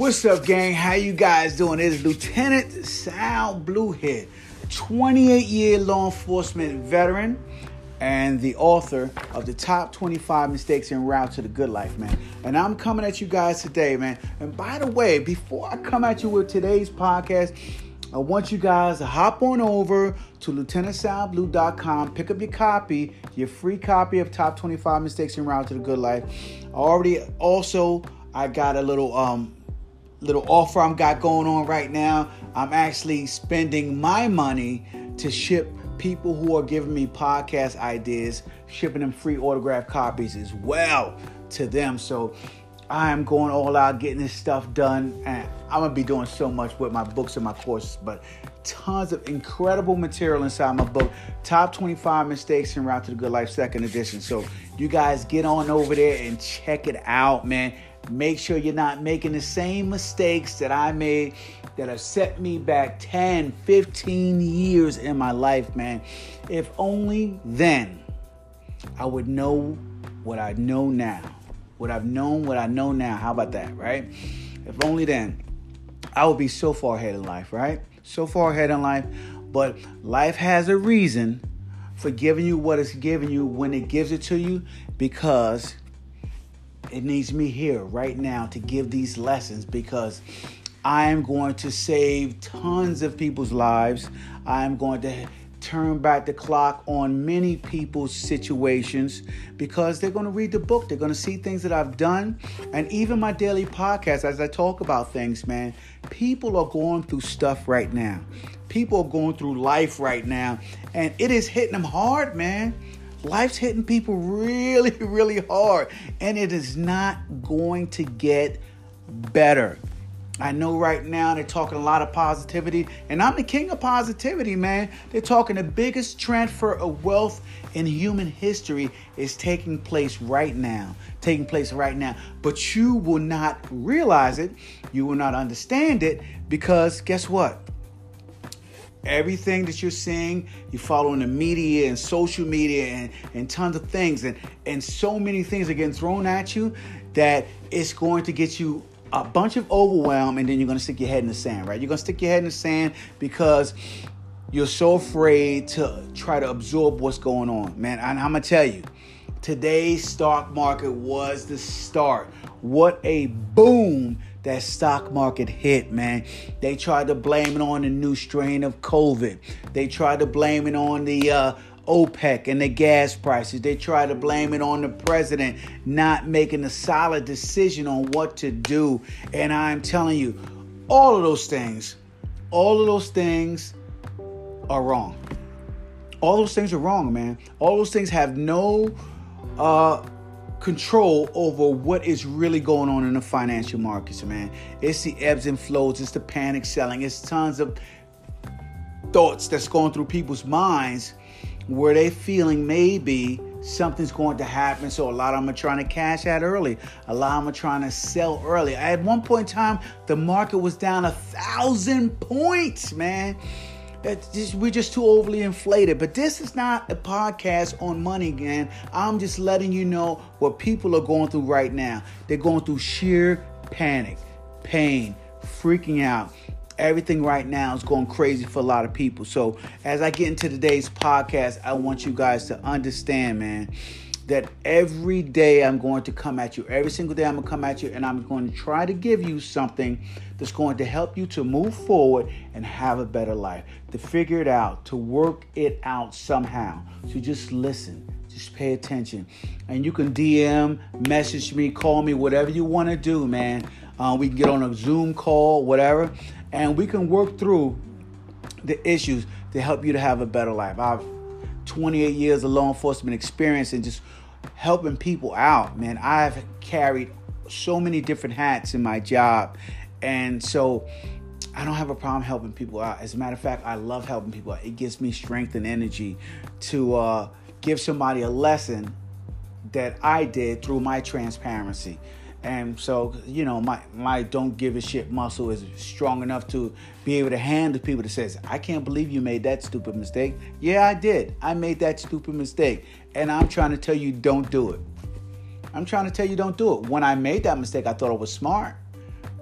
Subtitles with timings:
[0.00, 0.72] What's up, gang?
[0.72, 1.78] How you guys doing?
[1.78, 4.28] It is Lieutenant Sal Bluehead,
[4.70, 7.38] 28 year law enforcement veteran
[8.00, 12.18] and the author of the top 25 mistakes en route to the good life, man.
[12.44, 14.18] And I'm coming at you guys today, man.
[14.40, 17.54] And by the way, before I come at you with today's podcast,
[18.10, 23.48] I want you guys to hop on over to lieutenantsalblue.com, pick up your copy, your
[23.48, 26.24] free copy of Top 25 Mistakes en Route to the Good Life.
[26.72, 29.54] I already also I got a little um
[30.20, 32.30] little offer I'm got going on right now.
[32.54, 34.86] I'm actually spending my money
[35.18, 40.54] to ship people who are giving me podcast ideas, shipping them free autograph copies as
[40.54, 41.16] well
[41.50, 41.98] to them.
[41.98, 42.34] So
[42.88, 46.50] I am going all out getting this stuff done, and I'm gonna be doing so
[46.50, 48.24] much with my books and my courses, but
[48.64, 51.12] tons of incredible material inside my book,
[51.44, 54.20] Top 25 Mistakes en Route to the Good Life, second edition.
[54.20, 54.44] So
[54.76, 57.74] you guys get on over there and check it out, man.
[58.08, 61.34] Make sure you're not making the same mistakes that I made
[61.76, 66.02] that have set me back 10, 15 years in my life, man.
[66.48, 68.02] If only then
[68.98, 69.78] I would know
[70.24, 71.22] what I know now.
[71.78, 73.16] What I've known, what I know now.
[73.16, 74.04] How about that, right?
[74.66, 75.42] If only then
[76.14, 77.80] I would be so far ahead in life, right?
[78.02, 79.04] So far ahead in life.
[79.52, 81.42] But life has a reason
[81.94, 84.62] for giving you what it's giving you when it gives it to you
[84.96, 85.74] because
[86.92, 90.20] it needs me here right now to give these lessons because
[90.84, 94.10] I am going to save tons of people's lives.
[94.46, 95.28] I am going to
[95.60, 99.22] turn back the clock on many people's situations
[99.56, 100.88] because they're going to read the book.
[100.88, 102.38] They're going to see things that I've done.
[102.72, 105.74] And even my daily podcast, as I talk about things, man,
[106.08, 108.20] people are going through stuff right now.
[108.68, 110.58] People are going through life right now.
[110.94, 112.74] And it is hitting them hard, man.
[113.22, 115.88] Life's hitting people really, really hard,
[116.20, 118.60] and it is not going to get
[119.08, 119.78] better.
[120.40, 123.78] I know right now they're talking a lot of positivity, and I'm the king of
[123.78, 124.90] positivity, man.
[125.10, 127.42] They're talking the biggest transfer of wealth
[127.74, 130.96] in human history is taking place right now.
[131.20, 132.16] Taking place right now.
[132.40, 134.52] But you will not realize it,
[134.92, 137.60] you will not understand it, because guess what?
[139.04, 143.76] Everything that you're seeing you follow in the media and social media and, and tons
[143.76, 146.72] of things and, and so many things are getting thrown at you
[147.14, 150.82] that it's going to get you a bunch of overwhelm and then you're going to
[150.82, 151.80] stick your head in the sand right?
[151.80, 153.74] You're going to stick your head in the sand because
[154.52, 157.98] you're so afraid to try to absorb what's going on man.
[157.98, 158.82] And i'm going to tell you
[159.42, 162.28] today's stock market was the start.
[162.60, 166.24] What a boom that stock market hit, man.
[166.60, 169.38] They tried to blame it on the new strain of COVID.
[169.72, 171.54] They tried to blame it on the uh,
[171.86, 173.60] OPEC and the gas prices.
[173.60, 178.36] They tried to blame it on the president not making a solid decision on what
[178.38, 179.00] to do.
[179.32, 180.38] And I'm telling you,
[180.88, 181.96] all of those things,
[182.50, 183.74] all of those things
[184.68, 185.16] are wrong.
[186.20, 187.38] All those things are wrong, man.
[187.58, 188.94] All those things have no
[189.58, 190.06] uh,
[190.60, 194.50] control over what is really going on in the financial markets, man.
[194.80, 197.78] It's the ebbs and flows, it's the panic selling, it's tons of
[199.12, 201.14] thoughts that's going through people's minds
[201.66, 204.90] where they feeling maybe something's going to happen.
[204.90, 206.76] So a lot of them are trying to cash out early.
[207.08, 208.74] A lot of them are trying to sell early.
[208.74, 213.36] At one point in time, the market was down a thousand points, man.
[214.02, 215.98] Just, we're just too overly inflated.
[215.98, 218.70] But this is not a podcast on money, man.
[218.92, 222.02] I'm just letting you know what people are going through right now.
[222.26, 224.18] They're going through sheer panic,
[224.62, 226.32] pain, freaking out.
[226.78, 229.26] Everything right now is going crazy for a lot of people.
[229.26, 233.68] So, as I get into today's podcast, I want you guys to understand, man
[234.30, 236.64] that every day I'm going to come at you.
[236.68, 238.92] Every single day I'm going to come at you and I'm going to try to
[238.92, 240.00] give you something
[240.38, 244.40] that's going to help you to move forward and have a better life, to figure
[244.40, 246.80] it out, to work it out somehow.
[247.12, 249.26] So just listen, just pay attention.
[249.66, 250.78] And you can DM,
[251.08, 253.68] message me, call me, whatever you want to do, man.
[253.98, 256.12] Uh, we can get on a Zoom call, whatever,
[256.52, 257.76] and we can work through
[258.62, 260.78] the issues to help you to have a better life.
[260.78, 261.04] I've
[261.70, 264.02] 28 years of law enforcement experience and just
[264.54, 265.98] helping people out, man.
[265.98, 267.12] I've carried
[267.48, 269.56] so many different hats in my job.
[270.02, 270.86] And so
[271.54, 273.00] I don't have a problem helping people out.
[273.00, 274.64] As a matter of fact, I love helping people out.
[274.64, 276.16] It gives me strength and energy
[276.60, 277.28] to uh,
[277.60, 278.94] give somebody a lesson
[279.72, 281.98] that I did through my transparency.
[282.42, 286.72] And so, you know, my my don't give a shit muscle is strong enough to
[287.04, 290.34] be able to handle people that says, I can't believe you made that stupid mistake.
[290.60, 291.34] Yeah, I did.
[291.42, 292.86] I made that stupid mistake.
[293.14, 294.80] And I'm trying to tell you don't do it.
[295.74, 296.88] I'm trying to tell you don't do it.
[296.88, 298.74] When I made that mistake, I thought I was smart.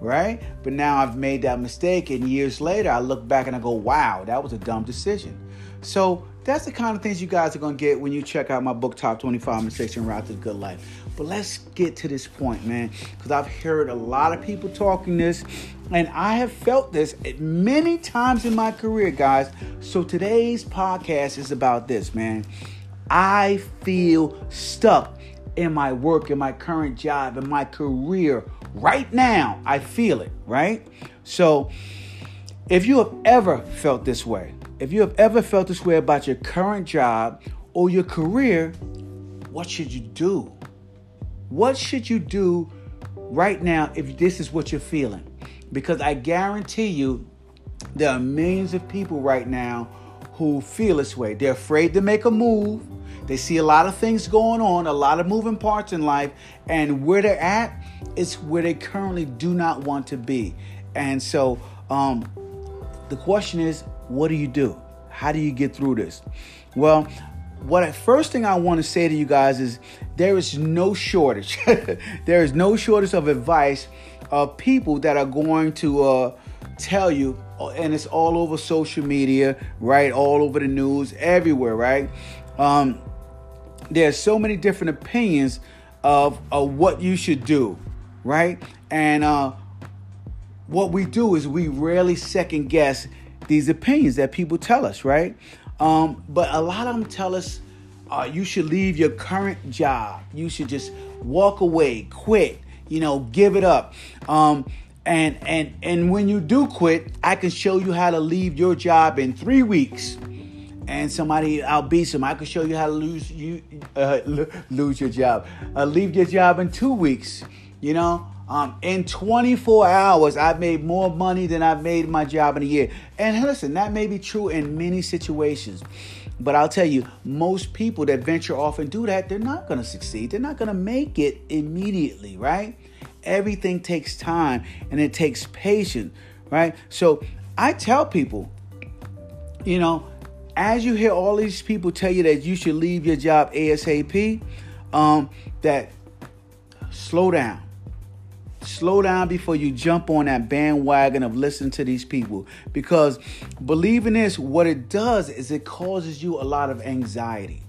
[0.00, 0.42] right?
[0.62, 3.70] But now I've made that mistake, and years later, I look back and I go,
[3.70, 5.38] wow, that was a dumb decision.
[5.80, 8.62] So that's the kind of things you guys are gonna get when you check out
[8.62, 11.04] my book, Top 25 Mistakes en Route to the Good Life.
[11.16, 15.16] But let's get to this point, man, because I've heard a lot of people talking
[15.16, 15.44] this,
[15.90, 19.50] and I have felt this many times in my career, guys.
[19.80, 22.44] So today's podcast is about this, man.
[23.10, 25.18] I feel stuck
[25.56, 28.44] in my work, in my current job, in my career
[28.74, 29.60] right now.
[29.64, 30.86] I feel it, right?
[31.24, 31.70] So,
[32.68, 36.26] if you have ever felt this way, if you have ever felt this way about
[36.26, 37.42] your current job
[37.72, 38.70] or your career,
[39.50, 40.52] what should you do?
[41.48, 42.70] What should you do
[43.14, 45.24] right now if this is what you're feeling?
[45.72, 47.28] Because I guarantee you,
[47.94, 49.88] there are millions of people right now
[50.34, 51.34] who feel this way.
[51.34, 52.86] They're afraid to make a move
[53.28, 56.32] they see a lot of things going on, a lot of moving parts in life,
[56.66, 57.84] and where they're at
[58.16, 60.54] is where they currently do not want to be.
[60.94, 61.60] And so,
[61.90, 62.24] um,
[63.10, 64.80] the question is, what do you do?
[65.10, 66.22] How do you get through this?
[66.74, 67.08] Well,
[67.62, 69.78] what I, first thing I want to say to you guys is
[70.16, 71.58] there is no shortage.
[72.24, 73.88] there is no shortage of advice
[74.30, 76.32] of people that are going to uh,
[76.78, 80.12] tell you, and it's all over social media, right?
[80.12, 82.08] All over the news, everywhere, right?
[82.58, 83.00] Um,
[83.90, 85.60] there's so many different opinions
[86.04, 87.78] of, of what you should do,
[88.22, 88.62] right?
[88.90, 89.52] And uh,
[90.66, 93.08] what we do is we rarely second guess
[93.48, 95.36] these opinions that people tell us, right?
[95.80, 97.60] Um, but a lot of them tell us
[98.10, 100.22] uh, you should leave your current job.
[100.32, 100.92] You should just
[101.22, 103.94] walk away, quit, you know, give it up.
[104.28, 104.70] Um,
[105.04, 108.74] and and and when you do quit, I can show you how to leave your
[108.74, 110.18] job in three weeks
[110.86, 112.24] and somebody outbeats them.
[112.24, 113.62] I can show you how to lose you
[113.94, 114.20] uh,
[114.70, 115.46] lose your job,
[115.76, 117.44] uh, leave your job in two weeks.
[117.80, 122.56] You know, um, in 24 hours, I've made more money than I've made my job
[122.56, 122.90] in a year.
[123.18, 125.82] And listen, that may be true in many situations.
[126.40, 129.78] But I'll tell you, most people that venture off and do that, they're not going
[129.78, 130.30] to succeed.
[130.30, 132.76] They're not going to make it immediately, right?
[133.24, 136.16] Everything takes time and it takes patience,
[136.50, 136.74] right?
[136.88, 137.22] So
[137.56, 138.50] I tell people,
[139.64, 140.06] you know,
[140.56, 144.40] as you hear all these people tell you that you should leave your job ASAP,
[144.92, 145.28] um,
[145.62, 145.90] that
[146.90, 147.67] slow down.
[148.68, 152.46] Slow down before you jump on that bandwagon of listening to these people.
[152.72, 153.18] Because
[153.64, 157.62] believing this, what it does is it causes you a lot of anxiety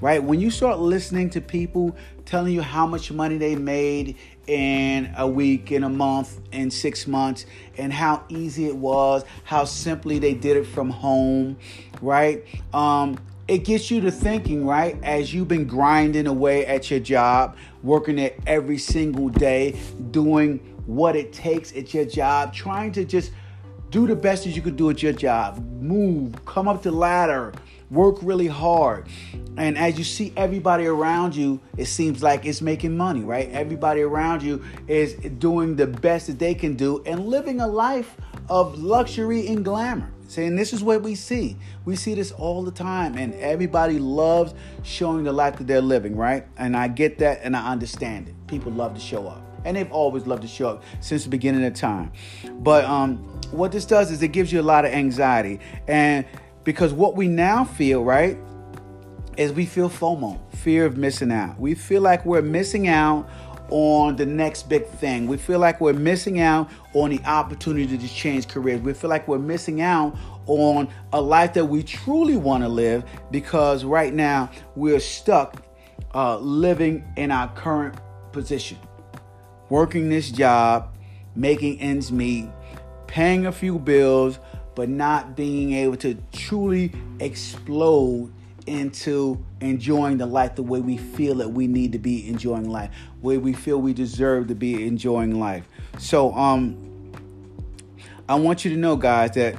[0.00, 0.22] right?
[0.22, 4.16] When you start listening to people telling you how much money they made
[4.46, 7.46] in a week, in a month, in six months,
[7.76, 11.58] and how easy it was, how simply they did it from home,
[12.00, 12.44] right?
[12.72, 13.18] Um,
[13.50, 14.96] it gets you to thinking, right?
[15.02, 19.76] As you've been grinding away at your job, working it every single day,
[20.12, 23.32] doing what it takes at your job, trying to just
[23.90, 27.52] do the best that you could do at your job, move, come up the ladder,
[27.90, 29.08] work really hard.
[29.56, 33.50] And as you see everybody around you, it seems like it's making money, right?
[33.50, 38.16] Everybody around you is doing the best that they can do and living a life
[38.48, 40.08] of luxury and glamour.
[40.30, 41.56] Saying this is what we see.
[41.84, 44.54] We see this all the time, and everybody loves
[44.84, 46.46] showing the life that they're living, right?
[46.56, 48.34] And I get that and I understand it.
[48.46, 49.42] People love to show up.
[49.64, 52.12] And they've always loved to show up since the beginning of time.
[52.60, 53.16] But um,
[53.50, 55.58] what this does is it gives you a lot of anxiety.
[55.88, 56.24] And
[56.62, 58.38] because what we now feel, right,
[59.36, 61.58] is we feel FOMO, fear of missing out.
[61.58, 63.28] We feel like we're missing out
[63.70, 65.26] on the next big thing.
[65.26, 68.80] We feel like we're missing out on the opportunity to change careers.
[68.80, 73.04] We feel like we're missing out on a life that we truly want to live
[73.30, 75.62] because right now we're stuck
[76.14, 77.96] uh, living in our current
[78.32, 78.78] position,
[79.68, 80.94] working this job,
[81.36, 82.48] making ends meet,
[83.06, 84.38] paying a few bills,
[84.74, 88.32] but not being able to truly explode
[88.70, 92.90] into enjoying the life the way we feel that we need to be enjoying life,
[93.20, 95.66] the way we feel we deserve to be enjoying life.
[95.98, 97.12] So, um,
[98.28, 99.56] I want you to know, guys, that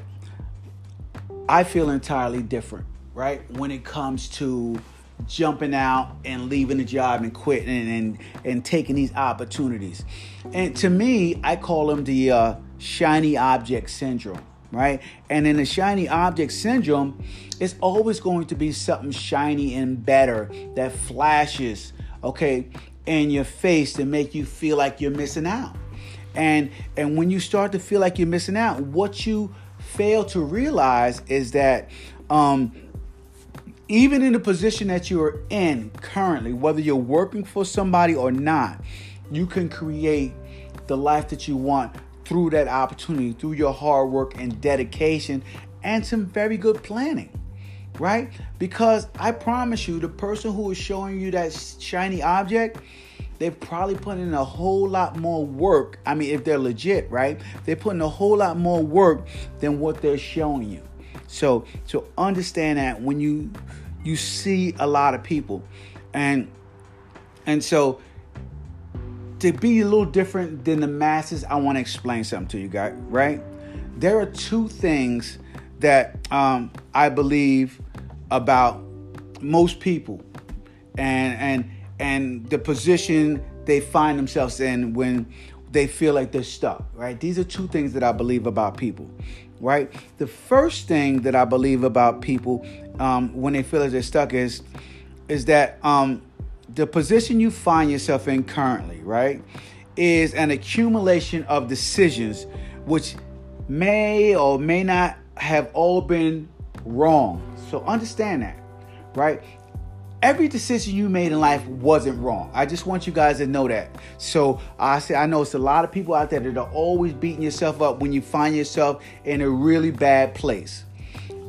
[1.50, 3.50] I feel entirely different, right?
[3.52, 4.80] When it comes to
[5.28, 10.06] jumping out and leaving the job and quitting and, and, and taking these opportunities.
[10.54, 14.42] And to me, I call them the uh, shiny object syndrome
[14.72, 15.02] right?
[15.30, 17.24] And in the shiny object syndrome,
[17.60, 22.68] it's always going to be something shiny and better that flashes, okay,
[23.06, 25.76] in your face to make you feel like you're missing out.
[26.34, 30.40] And and when you start to feel like you're missing out, what you fail to
[30.40, 31.90] realize is that
[32.30, 32.72] um,
[33.90, 38.82] even in the position that you're in currently, whether you're working for somebody or not,
[39.30, 40.32] you can create
[40.88, 41.94] the life that you want
[42.26, 45.44] through that opportunity, through your hard work and dedication,
[45.84, 47.30] and some very good planning,
[48.00, 48.32] right?
[48.60, 52.80] Because I promise you, the person who is showing you that shiny object,
[53.40, 56.00] they've probably put in a whole lot more work.
[56.06, 57.42] I mean, if they're legit, right?
[57.66, 59.28] They're putting a whole lot more work
[59.60, 60.84] than what they're showing you.
[61.28, 63.52] So, so understand that when you
[64.04, 65.64] you see a lot of people,
[66.14, 66.52] and
[67.46, 68.00] and so
[69.42, 72.68] to be a little different than the masses, I want to explain something to you
[72.68, 73.42] guys, right?
[73.98, 75.40] There are two things
[75.80, 77.82] that um, I believe
[78.30, 78.84] about
[79.42, 80.22] most people
[80.98, 85.26] and and and the position they find themselves in when
[85.72, 87.20] they feel like they're stuck, right?
[87.20, 89.10] These are two things that I believe about people,
[89.60, 89.92] right?
[90.18, 92.66] The first thing that I believe about people
[93.00, 94.62] um, when they feel like they're stuck is
[95.28, 96.22] is that um,
[96.76, 99.44] the position you find yourself in currently, right,
[99.96, 102.46] is an accumulation of decisions
[102.86, 103.16] which
[103.68, 106.48] may or may not have all been
[106.86, 107.42] wrong.
[107.70, 108.58] So understand that,
[109.16, 109.42] right?
[110.22, 112.52] Every decision you made in life wasn't wrong.
[112.54, 113.90] I just want you guys to know that.
[114.20, 117.14] So I say I know it's a lot of people out there that are always
[117.14, 120.84] beating yourself up when you find yourself in a really bad place.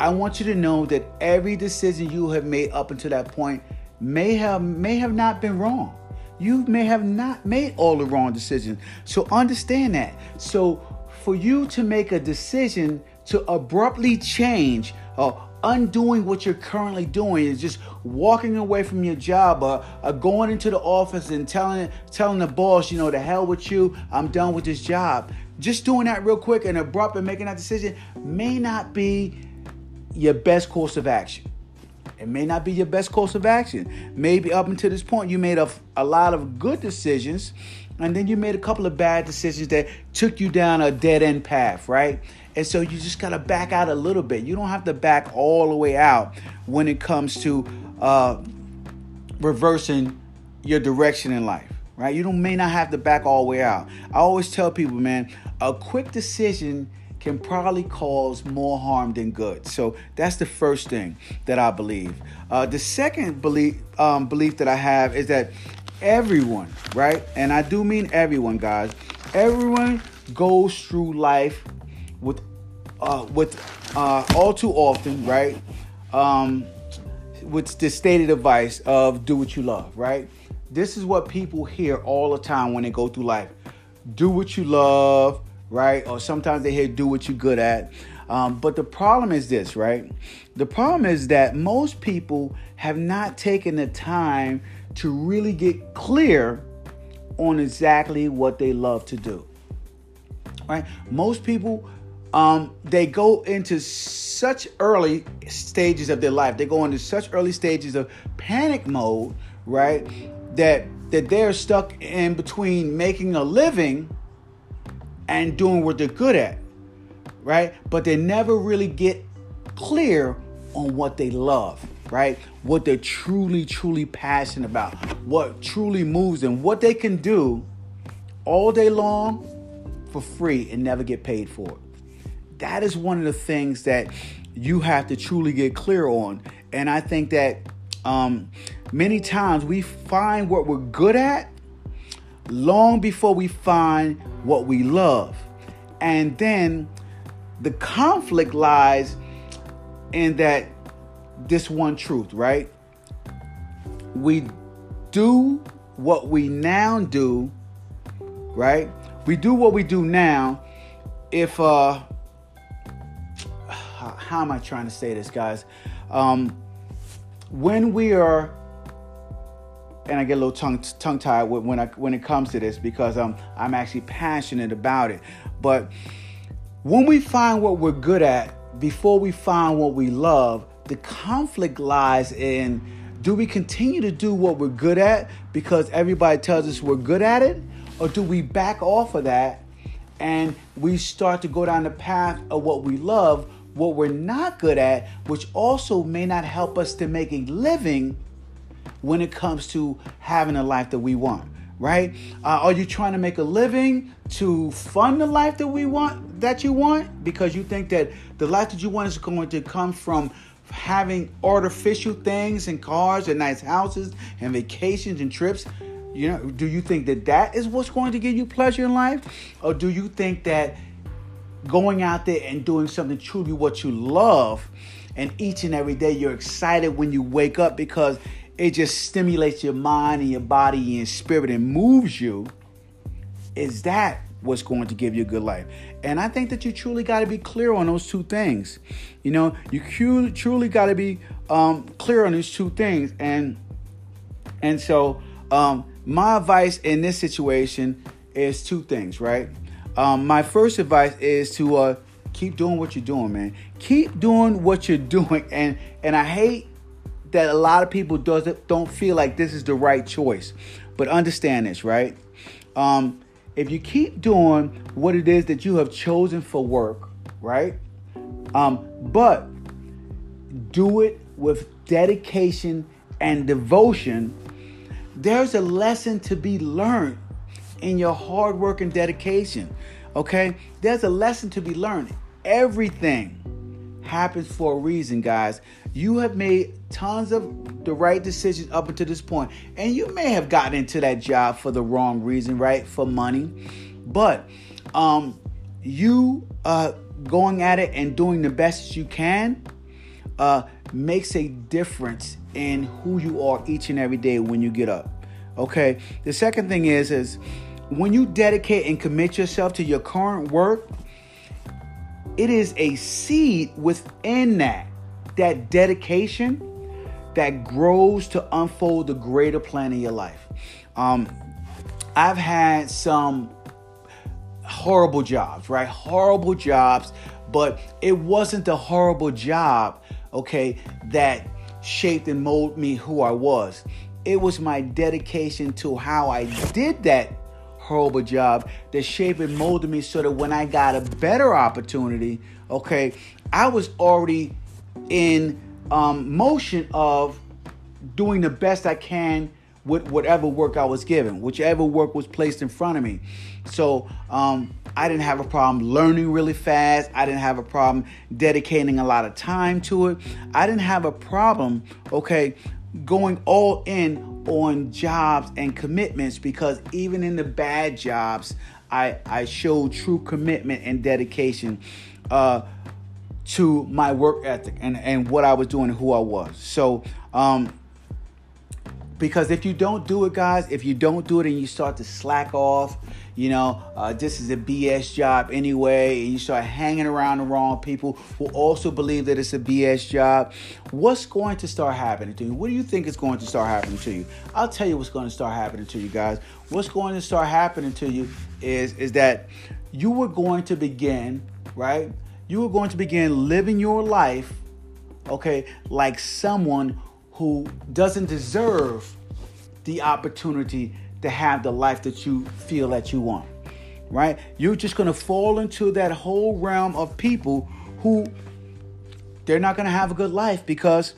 [0.01, 3.63] I want you to know that every decision you have made up until that point
[4.03, 5.97] may have may have not been wrong.
[6.39, 8.79] You may have not made all the wrong decisions.
[9.05, 10.15] So understand that.
[10.39, 10.83] So
[11.23, 17.45] for you to make a decision to abruptly change or undoing what you're currently doing
[17.45, 21.89] is just walking away from your job or, or, going into the office and telling
[22.11, 25.33] telling the boss, you know, the hell with you, I'm done with this job.
[25.61, 29.39] Just doing that real quick and abrupt and making that decision may not be
[30.13, 31.52] your best course of action.
[32.23, 34.13] It may not be your best course of action.
[34.15, 37.53] Maybe up until this point, you made a, a lot of good decisions,
[37.99, 41.25] and then you made a couple of bad decisions that took you down a dead
[41.25, 42.21] end path, right?
[42.55, 44.45] And so you just got to back out a little bit.
[44.45, 46.37] You don't have to back all the way out
[46.67, 47.67] when it comes to
[48.01, 48.41] uh,
[49.41, 50.21] reversing
[50.63, 52.15] your direction in life, right?
[52.15, 53.89] You don't may not have to back all the way out.
[54.15, 55.29] I always tell people, man,
[55.61, 56.89] a quick decision
[57.23, 59.65] can probably cause more harm than good.
[59.65, 62.15] So that's the first thing that I believe.
[62.51, 65.53] Uh, the second belief um, belief that I have is that
[66.01, 68.91] everyone, right, and I do mean everyone, guys,
[69.35, 70.03] everyone
[70.35, 71.63] goes through life
[72.21, 72.41] with
[73.01, 73.55] uh, with
[73.97, 75.57] uh, all too often, right,
[76.13, 76.65] um,
[77.43, 80.29] with the stated advice of do what you love, right.
[80.73, 83.51] This is what people hear all the time when they go through life.
[84.17, 85.42] Do what you love
[85.73, 86.07] right?
[86.07, 87.93] Or sometimes they hear do what you're good at.
[88.29, 90.11] Um, but the problem is this, right?
[90.55, 94.63] The problem is that most people have not taken the time
[94.97, 96.63] to really get clear
[97.39, 99.47] on exactly what they love to do.
[100.69, 100.85] Right?
[101.11, 101.89] Most people
[102.35, 106.57] um, they go into such early stages of their life.
[106.57, 109.35] They go into such early stages of panic mode,
[109.67, 110.07] right?
[110.57, 114.09] That that they're stuck in between making a living
[115.29, 116.59] and doing what they're good at,
[117.43, 117.75] right?
[117.89, 119.25] But they never really get
[119.77, 120.37] clear
[120.75, 122.39] on what they love, right?
[122.63, 127.65] What they're truly, truly passionate about, what truly moves them, what they can do
[128.45, 129.47] all day long
[130.13, 132.59] for free and never get paid for it.
[132.59, 134.09] That is one of the things that
[134.55, 136.43] you have to truly get clear on.
[136.73, 137.59] And I think that
[138.05, 138.51] um,
[138.93, 141.49] many times we find what we're good at
[142.49, 145.37] long before we find what we love.
[146.01, 146.89] And then
[147.61, 149.17] the conflict lies
[150.13, 150.69] in that
[151.49, 152.71] this one truth, right?
[154.15, 154.45] We
[155.11, 155.63] do
[155.97, 157.51] what we now do,
[158.21, 158.89] right?
[159.27, 160.63] We do what we do now
[161.31, 162.01] if uh
[163.99, 165.65] how am I trying to say this, guys?
[166.11, 166.57] Um
[167.51, 168.51] when we are
[170.07, 172.79] and I get a little tongue tongue tied when I when it comes to this
[172.79, 175.21] because um, I'm actually passionate about it.
[175.61, 175.91] But
[176.83, 181.79] when we find what we're good at before we find what we love, the conflict
[181.79, 182.81] lies in
[183.23, 187.23] do we continue to do what we're good at because everybody tells us we're good
[187.23, 187.63] at it,
[188.01, 189.63] or do we back off of that
[190.19, 194.59] and we start to go down the path of what we love, what we're not
[194.59, 198.17] good at, which also may not help us to make a living
[199.01, 201.45] when it comes to having a life that we want,
[201.79, 202.15] right?
[202.45, 206.41] Uh, are you trying to make a living to fund the life that we want,
[206.41, 209.61] that you want, because you think that the life that you want is going to
[209.61, 210.31] come from
[210.71, 215.67] having artificial things and cars and nice houses and vacations and trips?
[216.15, 218.93] You know, do you think that that is what's going to give you pleasure in
[218.93, 219.55] life?
[219.63, 220.77] Or do you think that
[221.67, 224.69] going out there and doing something truly what you love
[225.17, 228.19] and each and every day you're excited when you wake up because
[228.63, 232.47] it just stimulates your mind and your body and spirit and moves you
[233.57, 235.67] is that what's going to give you a good life
[236.05, 238.79] and i think that you truly got to be clear on those two things
[239.23, 241.19] you know you truly got to be
[241.51, 243.57] um, clear on these two things and
[244.63, 248.03] and so um, my advice in this situation
[248.35, 249.49] is two things, right?
[249.97, 251.97] Um, my first advice is to uh,
[252.33, 253.55] keep doing what you're doing, man.
[253.79, 256.69] Keep doing what you're doing, and and I hate
[257.33, 260.53] that a lot of people doesn't don't feel like this is the right choice,
[260.97, 262.17] but understand this, right?
[262.77, 263.21] Um,
[263.57, 267.09] if you keep doing what it is that you have chosen for work,
[267.41, 267.75] right?
[268.55, 269.47] Um, but
[270.71, 272.87] do it with dedication
[273.21, 274.35] and devotion
[275.15, 277.19] there's a lesson to be learned
[277.81, 279.75] in your hard work and dedication.
[280.17, 280.57] Okay?
[280.81, 282.15] There's a lesson to be learned.
[282.45, 283.42] Everything
[284.03, 285.61] happens for a reason, guys.
[285.93, 290.33] You have made tons of the right decisions up until this point, and you may
[290.33, 292.87] have gotten into that job for the wrong reason, right?
[292.87, 293.69] For money,
[294.07, 294.49] but
[294.95, 295.39] um,
[295.83, 296.93] you uh,
[297.25, 299.63] going at it and doing the best you can
[300.39, 304.89] uh, makes a difference in who you are each and every day when you get
[304.89, 305.09] up.
[305.57, 305.99] Okay.
[306.25, 307.39] The second thing is is
[307.91, 310.89] when you dedicate and commit yourself to your current work,
[312.37, 314.87] it is a seed within that
[315.37, 316.61] that dedication
[317.35, 320.47] that grows to unfold the greater plan in your life.
[320.97, 321.29] Um,
[322.15, 323.51] I've had some
[324.65, 325.89] horrible jobs, right?
[325.89, 327.13] Horrible jobs,
[327.51, 330.03] but it wasn't the horrible job,
[330.35, 331.49] okay, that
[331.83, 333.85] shaped and molded me who I was.
[334.25, 337.33] It was my dedication to how I did that
[337.83, 342.41] horrible job that shaped and molded me so that when I got a better opportunity,
[342.71, 343.13] okay,
[343.53, 344.57] I was already
[345.09, 347.39] in um, motion of
[348.15, 349.51] doing the best I can
[349.85, 353.21] with whatever work I was given, whichever work was placed in front of me.
[353.65, 357.11] So um, I didn't have a problem learning really fast.
[357.15, 358.05] I didn't have a problem
[358.37, 360.19] dedicating a lot of time to it.
[360.55, 362.55] I didn't have a problem, okay,
[363.05, 368.55] going all in on jobs and commitments because even in the bad jobs,
[368.91, 371.79] I, I showed true commitment and dedication
[372.31, 372.63] uh,
[373.45, 376.57] to my work ethic and, and what I was doing and who I was.
[376.57, 377.03] So,
[377.33, 377.73] um,
[379.23, 381.97] because if you don't do it, guys, if you don't do it and you start
[381.99, 382.99] to slack off,
[383.37, 387.45] you know, uh, this is a BS job anyway, and you start hanging around the
[387.45, 390.53] wrong people who also believe that it's a BS job,
[390.91, 392.53] what's going to start happening to you?
[392.53, 394.27] What do you think is going to start happening to you?
[394.57, 396.41] I'll tell you what's going to start happening to you guys.
[396.71, 398.29] What's going to start happening to you
[398.61, 399.47] is, is that
[399.93, 402.11] you were going to begin, right?
[402.49, 404.53] You were going to begin living your life,
[405.29, 407.01] okay, like someone
[407.33, 409.17] who doesn't deserve
[409.85, 413.49] the opportunity to have the life that you feel that you want.
[414.11, 414.39] Right?
[414.59, 417.69] You're just going to fall into that whole realm of people
[418.01, 418.27] who
[419.47, 421.15] they're not going to have a good life because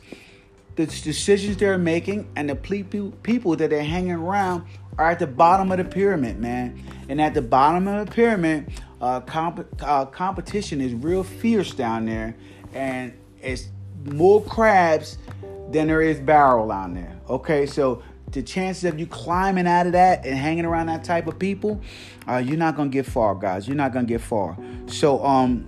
[0.77, 4.65] the decisions they're making and the people that they're hanging around
[4.99, 6.83] are at the bottom of the pyramid, man.
[7.09, 12.07] And at the bottom of the pyramid, uh, comp- uh, competition is real fierce down
[12.07, 12.37] there,
[12.73, 13.69] and it's
[14.05, 15.19] more crabs
[15.71, 17.19] than there is barrel down there.
[17.29, 21.27] Okay, so the chances of you climbing out of that and hanging around that type
[21.27, 21.81] of people,
[22.29, 23.67] uh, you're not gonna get far, guys.
[23.67, 24.57] You're not gonna get far.
[24.87, 25.67] So, um,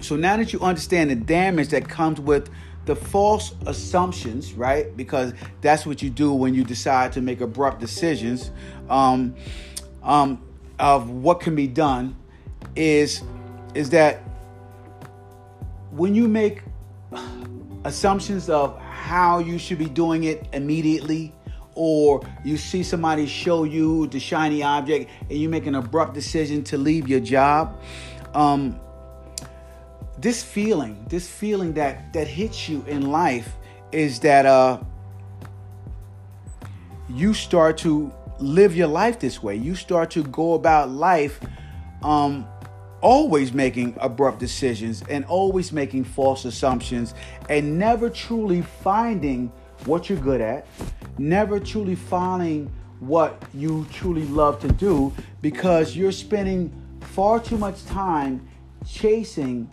[0.00, 2.50] so now that you understand the damage that comes with
[2.86, 4.96] the false assumptions, right?
[4.96, 8.50] Because that's what you do when you decide to make abrupt decisions
[8.88, 9.34] um,
[10.02, 10.42] um,
[10.78, 12.16] of what can be done.
[12.74, 13.22] Is
[13.74, 14.22] is that
[15.90, 16.62] when you make
[17.84, 21.32] assumptions of how you should be doing it immediately,
[21.74, 26.62] or you see somebody show you the shiny object and you make an abrupt decision
[26.64, 27.80] to leave your job.
[28.34, 28.78] Um,
[30.18, 33.48] this feeling, this feeling that that hits you in life
[33.92, 34.78] is that uh,
[37.08, 39.56] you start to live your life this way.
[39.56, 41.40] You start to go about life
[42.02, 42.46] um,
[43.00, 47.14] always making abrupt decisions and always making false assumptions
[47.48, 49.52] and never truly finding
[49.84, 50.66] what you're good at,
[51.18, 57.84] never truly finding what you truly love to do because you're spending far too much
[57.86, 58.46] time
[58.86, 59.70] chasing,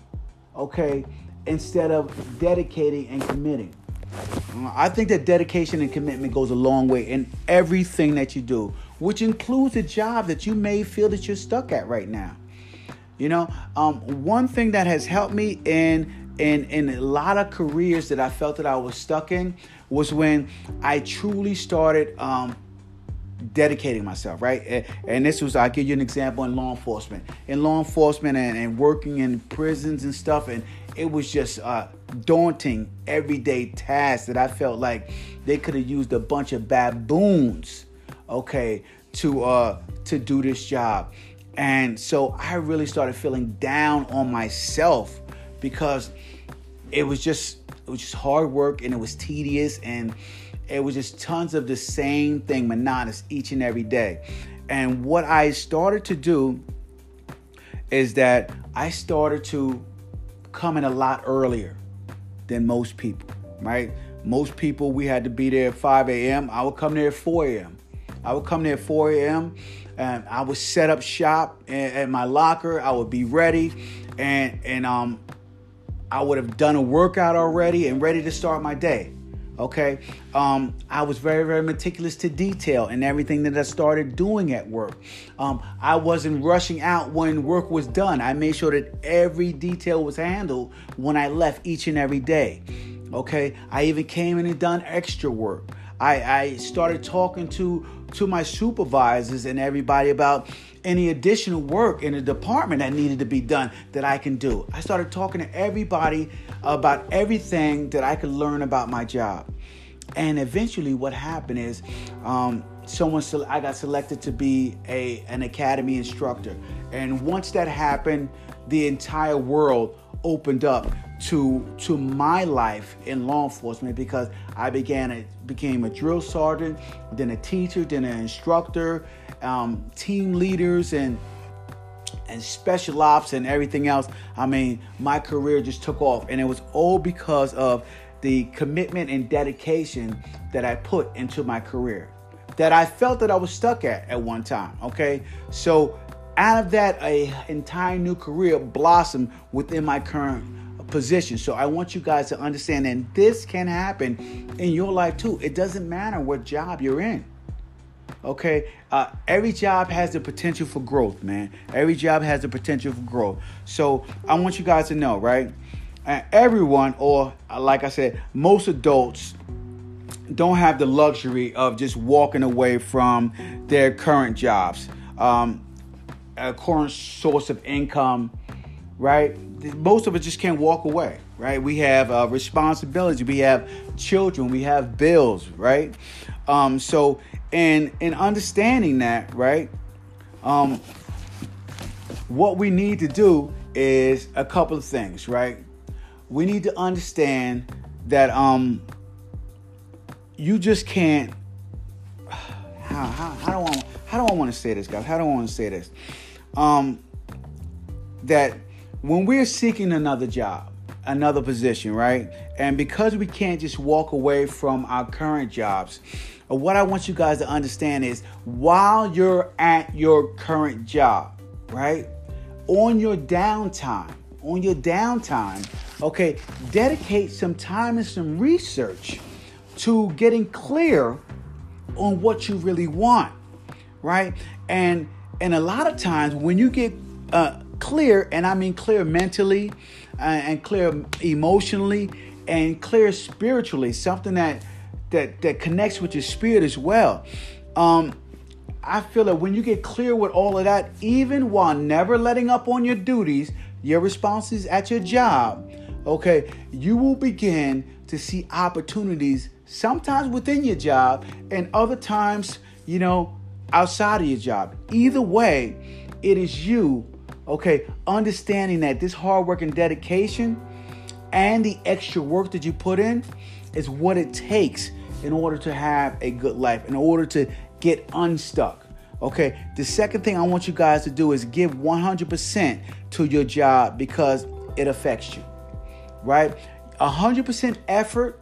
[0.55, 1.03] okay,
[1.47, 3.73] instead of dedicating and committing.
[4.51, 8.41] Mm, I think that dedication and commitment goes a long way in everything that you
[8.41, 12.35] do, which includes a job that you may feel that you're stuck at right now.
[13.17, 17.49] You know, um, one thing that has helped me in in in a lot of
[17.49, 19.55] careers that I felt that I was stuck in
[19.89, 20.49] was when
[20.81, 22.57] I truly started um,
[23.53, 24.85] dedicating myself, right?
[25.07, 27.23] And this was, I'll give you an example in law enforcement.
[27.47, 30.63] In law enforcement and, and working in prisons and stuff, and
[30.95, 31.87] it was just uh,
[32.25, 35.11] daunting everyday tasks that I felt like
[35.45, 37.85] they could have used a bunch of baboons,
[38.29, 41.13] okay, to uh, to do this job.
[41.57, 45.21] And so I really started feeling down on myself
[45.61, 46.11] because
[46.91, 50.13] it was just it was just hard work and it was tedious and
[50.67, 54.25] it was just tons of the same thing monotonous each and every day.
[54.69, 56.59] And what I started to do
[57.91, 59.83] is that I started to
[60.51, 61.77] come in a lot earlier
[62.47, 63.29] than most people,
[63.61, 63.91] right?
[64.23, 66.49] Most people, we had to be there at 5 a.m.
[66.51, 67.77] I would come there at 4 a.m.
[68.25, 69.55] I would come there at 4 a.m.
[69.97, 72.81] and I would set up shop at my locker.
[72.81, 73.73] I would be ready,
[74.17, 75.19] and and um,
[76.11, 79.11] I would have done a workout already and ready to start my day.
[79.57, 79.99] Okay,
[80.33, 84.69] um, I was very, very meticulous to detail in everything that I started doing at
[84.69, 84.97] work.
[85.39, 88.19] Um, I wasn't rushing out when work was done.
[88.19, 92.63] I made sure that every detail was handled when I left each and every day.
[93.13, 95.69] Okay, I even came in and done extra work.
[96.01, 97.85] I, I started talking to
[98.15, 100.49] to my supervisors and everybody about
[100.83, 104.67] any additional work in the department that needed to be done that I can do.
[104.71, 106.29] I started talking to everybody
[106.63, 109.51] about everything that I could learn about my job.
[110.15, 111.81] And eventually, what happened is,
[112.23, 116.55] um, someone I got selected to be a an academy instructor.
[116.91, 118.29] And once that happened,
[118.67, 120.87] the entire world opened up
[121.19, 126.79] to to my life in law enforcement because I began a, became a drill sergeant,
[127.13, 129.05] then a teacher, then an instructor,
[129.41, 131.17] um, team leaders, and
[132.27, 134.07] and special ops and everything else.
[134.35, 137.85] I mean, my career just took off, and it was all because of
[138.21, 142.09] the commitment and dedication that I put into my career
[142.57, 144.77] that I felt that I was stuck at at one time.
[144.81, 145.99] Okay, so
[146.37, 150.43] out of that, a entire new career blossomed within my current
[150.87, 151.37] position.
[151.37, 155.39] So I want you guys to understand that this can happen in your life too.
[155.41, 157.25] It doesn't matter what job you're in.
[158.23, 161.51] Okay, uh, every job has the potential for growth, man.
[161.73, 163.37] Every job has the potential for growth.
[163.65, 165.51] So I want you guys to know, right?
[166.05, 169.33] And everyone, or uh, like I said, most adults
[170.33, 173.31] don't have the luxury of just walking away from
[173.67, 175.63] their current jobs, um,
[176.37, 178.31] a current source of income,
[178.97, 179.37] right?
[179.75, 181.61] Most of us just can't walk away, right?
[181.61, 185.95] We have uh, responsibilities, we have children, we have bills, right?
[186.47, 187.19] Um, so
[187.51, 189.69] and in understanding that, right,
[190.43, 190.79] um,
[192.27, 195.57] what we need to do is a couple of things, right?
[196.29, 197.71] We need to understand
[198.07, 198.81] that um,
[200.35, 201.33] you just can't.
[202.85, 205.03] How, how, how do I how do I want to say this, guys?
[205.03, 205.89] How do I want to say this?
[206.55, 206.99] Um,
[208.23, 208.55] that
[209.07, 210.71] when we're seeking another job,
[211.05, 212.27] another position, right?
[212.57, 215.99] And because we can't just walk away from our current jobs,
[216.47, 221.39] what I want you guys to understand is while you're at your current job,
[221.69, 222.07] right?
[222.65, 225.67] On your downtime, on your downtime,
[226.01, 226.37] okay,
[226.71, 229.19] dedicate some time and some research
[229.77, 231.19] to getting clear
[231.95, 233.31] on what you really want,
[234.01, 234.33] right?
[234.67, 235.07] And
[235.41, 236.91] and a lot of times when you get
[237.33, 239.71] uh, clear, and I mean clear mentally,
[240.17, 242.09] uh, and clear emotionally,
[242.47, 244.65] and clear spiritually, something that
[245.11, 247.23] that that connects with your spirit as well.
[247.75, 248.17] Um,
[248.83, 252.49] I feel that when you get clear with all of that, even while never letting
[252.49, 253.51] up on your duties,
[253.83, 255.71] your responses at your job,
[256.07, 262.97] okay, you will begin to see opportunities sometimes within your job and other times, you
[262.97, 263.39] know,
[263.73, 264.75] outside of your job.
[264.91, 267.05] Either way, it is you,
[267.47, 270.59] okay, understanding that this hard work and dedication
[271.31, 273.23] and the extra work that you put in
[273.73, 274.91] is what it takes
[275.23, 277.45] in order to have a good life, in order to
[277.79, 278.85] get unstuck.
[279.21, 282.81] Okay, the second thing I want you guys to do is give 100%
[283.11, 285.43] to your job because it affects you,
[286.23, 286.55] right?
[286.99, 288.41] 100% effort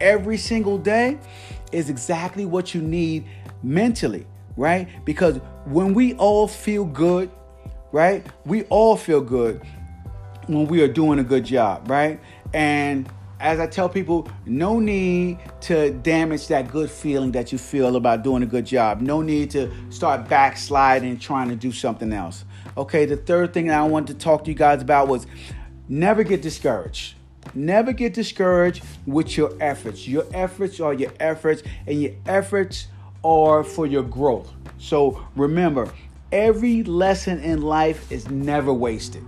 [0.00, 1.18] every single day
[1.72, 3.24] is exactly what you need
[3.62, 4.26] mentally,
[4.56, 4.88] right?
[5.04, 7.30] Because when we all feel good,
[7.92, 8.26] right?
[8.44, 9.62] We all feel good
[10.46, 12.18] when we are doing a good job, right?
[12.52, 17.96] And as I tell people, no need to damage that good feeling that you feel
[17.96, 19.00] about doing a good job.
[19.00, 22.44] No need to start backsliding trying to do something else.
[22.76, 25.26] Okay, the third thing I wanted to talk to you guys about was
[25.88, 27.14] never get discouraged.
[27.54, 30.06] Never get discouraged with your efforts.
[30.06, 32.86] Your efforts are your efforts, and your efforts
[33.24, 34.50] are for your growth.
[34.78, 35.92] So remember,
[36.32, 39.22] every lesson in life is never wasted.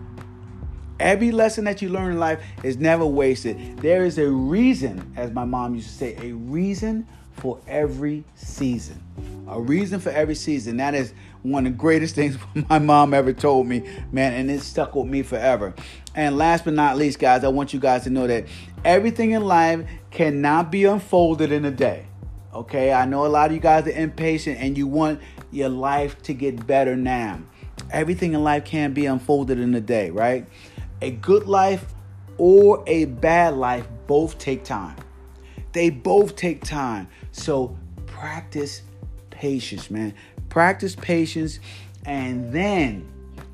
[0.99, 3.79] Every lesson that you learn in life is never wasted.
[3.79, 9.03] There is a reason, as my mom used to say, a reason for every season.
[9.49, 10.79] A reason for every season.
[10.79, 11.13] That is
[11.43, 12.39] one of the greatest things
[12.71, 15.75] my mom ever told me, man, and it stuck with me forever.
[16.15, 18.47] And last but not least, guys, I want you guys to know that
[18.85, 22.07] everything in life cannot be unfolded in a day.
[22.55, 25.21] Okay, I know a lot of you guys are impatient and you want
[25.55, 27.41] your life to get better now.
[27.91, 30.47] Everything in life can be unfolded in a day, right?
[31.03, 31.95] A good life
[32.39, 34.97] or a bad life both take time.
[35.73, 37.09] They both take time.
[37.33, 38.83] So practice
[39.31, 40.15] patience, man.
[40.49, 41.59] Practice patience,
[42.07, 43.09] and then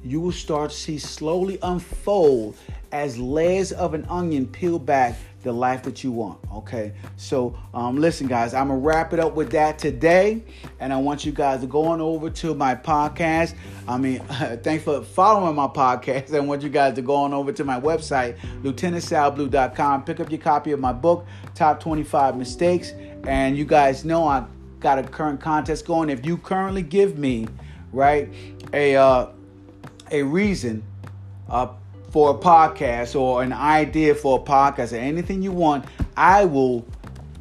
[0.04, 2.56] you will start to see slowly unfold
[2.92, 6.38] as layers of an onion peel back the life that you want.
[6.52, 10.42] Okay, so um, listen, guys, I'm gonna wrap it up with that today,
[10.78, 13.54] and I want you guys to go on over to my podcast.
[13.88, 14.20] I mean,
[14.62, 16.34] thanks for following my podcast.
[16.34, 20.04] I want you guys to go on over to my website, lieutenantsalblue.com.
[20.04, 22.92] Pick up your copy of my book, Top 25 Mistakes,
[23.26, 24.44] and you guys know I
[24.78, 26.10] got a current contest going.
[26.10, 27.46] If you currently give me
[27.92, 28.32] right
[28.72, 29.26] a uh,
[30.10, 30.82] a reason.
[31.48, 31.68] Uh,
[32.10, 35.84] for a podcast or an idea for a podcast or anything you want,
[36.16, 36.84] I will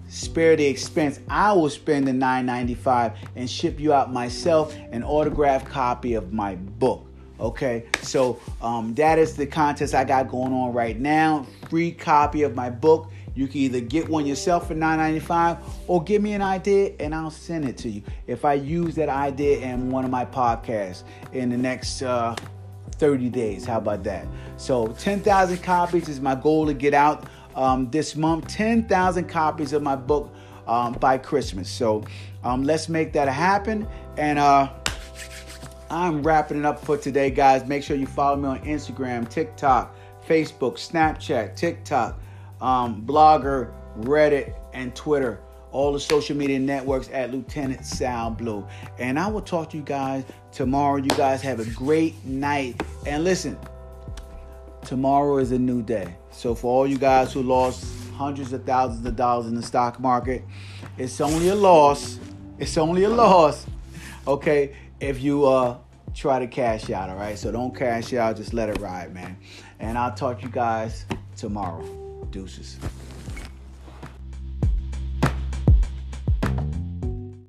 [0.10, 1.20] spare the expense.
[1.30, 6.56] I will spend the $9.95 and ship you out myself an autographed copy of my
[6.56, 7.06] book.
[7.40, 11.48] Okay, so um, that is the contest I got going on right now.
[11.70, 13.12] Free copy of my book.
[13.34, 17.32] You can either get one yourself for $9.95 or give me an idea and I'll
[17.32, 18.04] send it to you.
[18.28, 22.36] If I use that idea in one of my podcasts in the next uh,
[23.00, 23.66] 30 days.
[23.66, 24.28] How about that?
[24.58, 28.48] So 10,000 copies is my goal to get out um, this month.
[28.48, 30.34] 10,000 copies of my book
[30.68, 31.70] um, by Christmas.
[31.70, 32.04] So
[32.44, 33.88] um, let's make that happen.
[34.18, 34.72] And uh,
[35.90, 37.66] I'm wrapping it up for today, guys.
[37.66, 39.96] Make sure you follow me on Instagram, TikTok,
[40.28, 42.20] Facebook, Snapchat, TikTok,
[42.62, 48.66] um, Blogger, Reddit, and Twitter all the social media networks at Lieutenant Sal Blue.
[48.98, 50.98] And I will talk to you guys tomorrow.
[50.98, 52.82] You guys have a great night.
[53.06, 53.58] And listen,
[54.86, 56.16] tomorrow is a new day.
[56.32, 60.00] So for all you guys who lost hundreds of thousands of dollars in the stock
[60.00, 60.44] market,
[60.98, 62.20] it's only a loss.
[62.58, 63.66] It's only a loss.
[64.28, 65.78] Okay, if you uh
[66.14, 67.38] try to cash out, all right?
[67.38, 69.38] So don't cash out, just let it ride, man.
[69.80, 71.06] And I'll talk to you guys
[71.36, 71.84] tomorrow.
[72.32, 72.78] Deuces.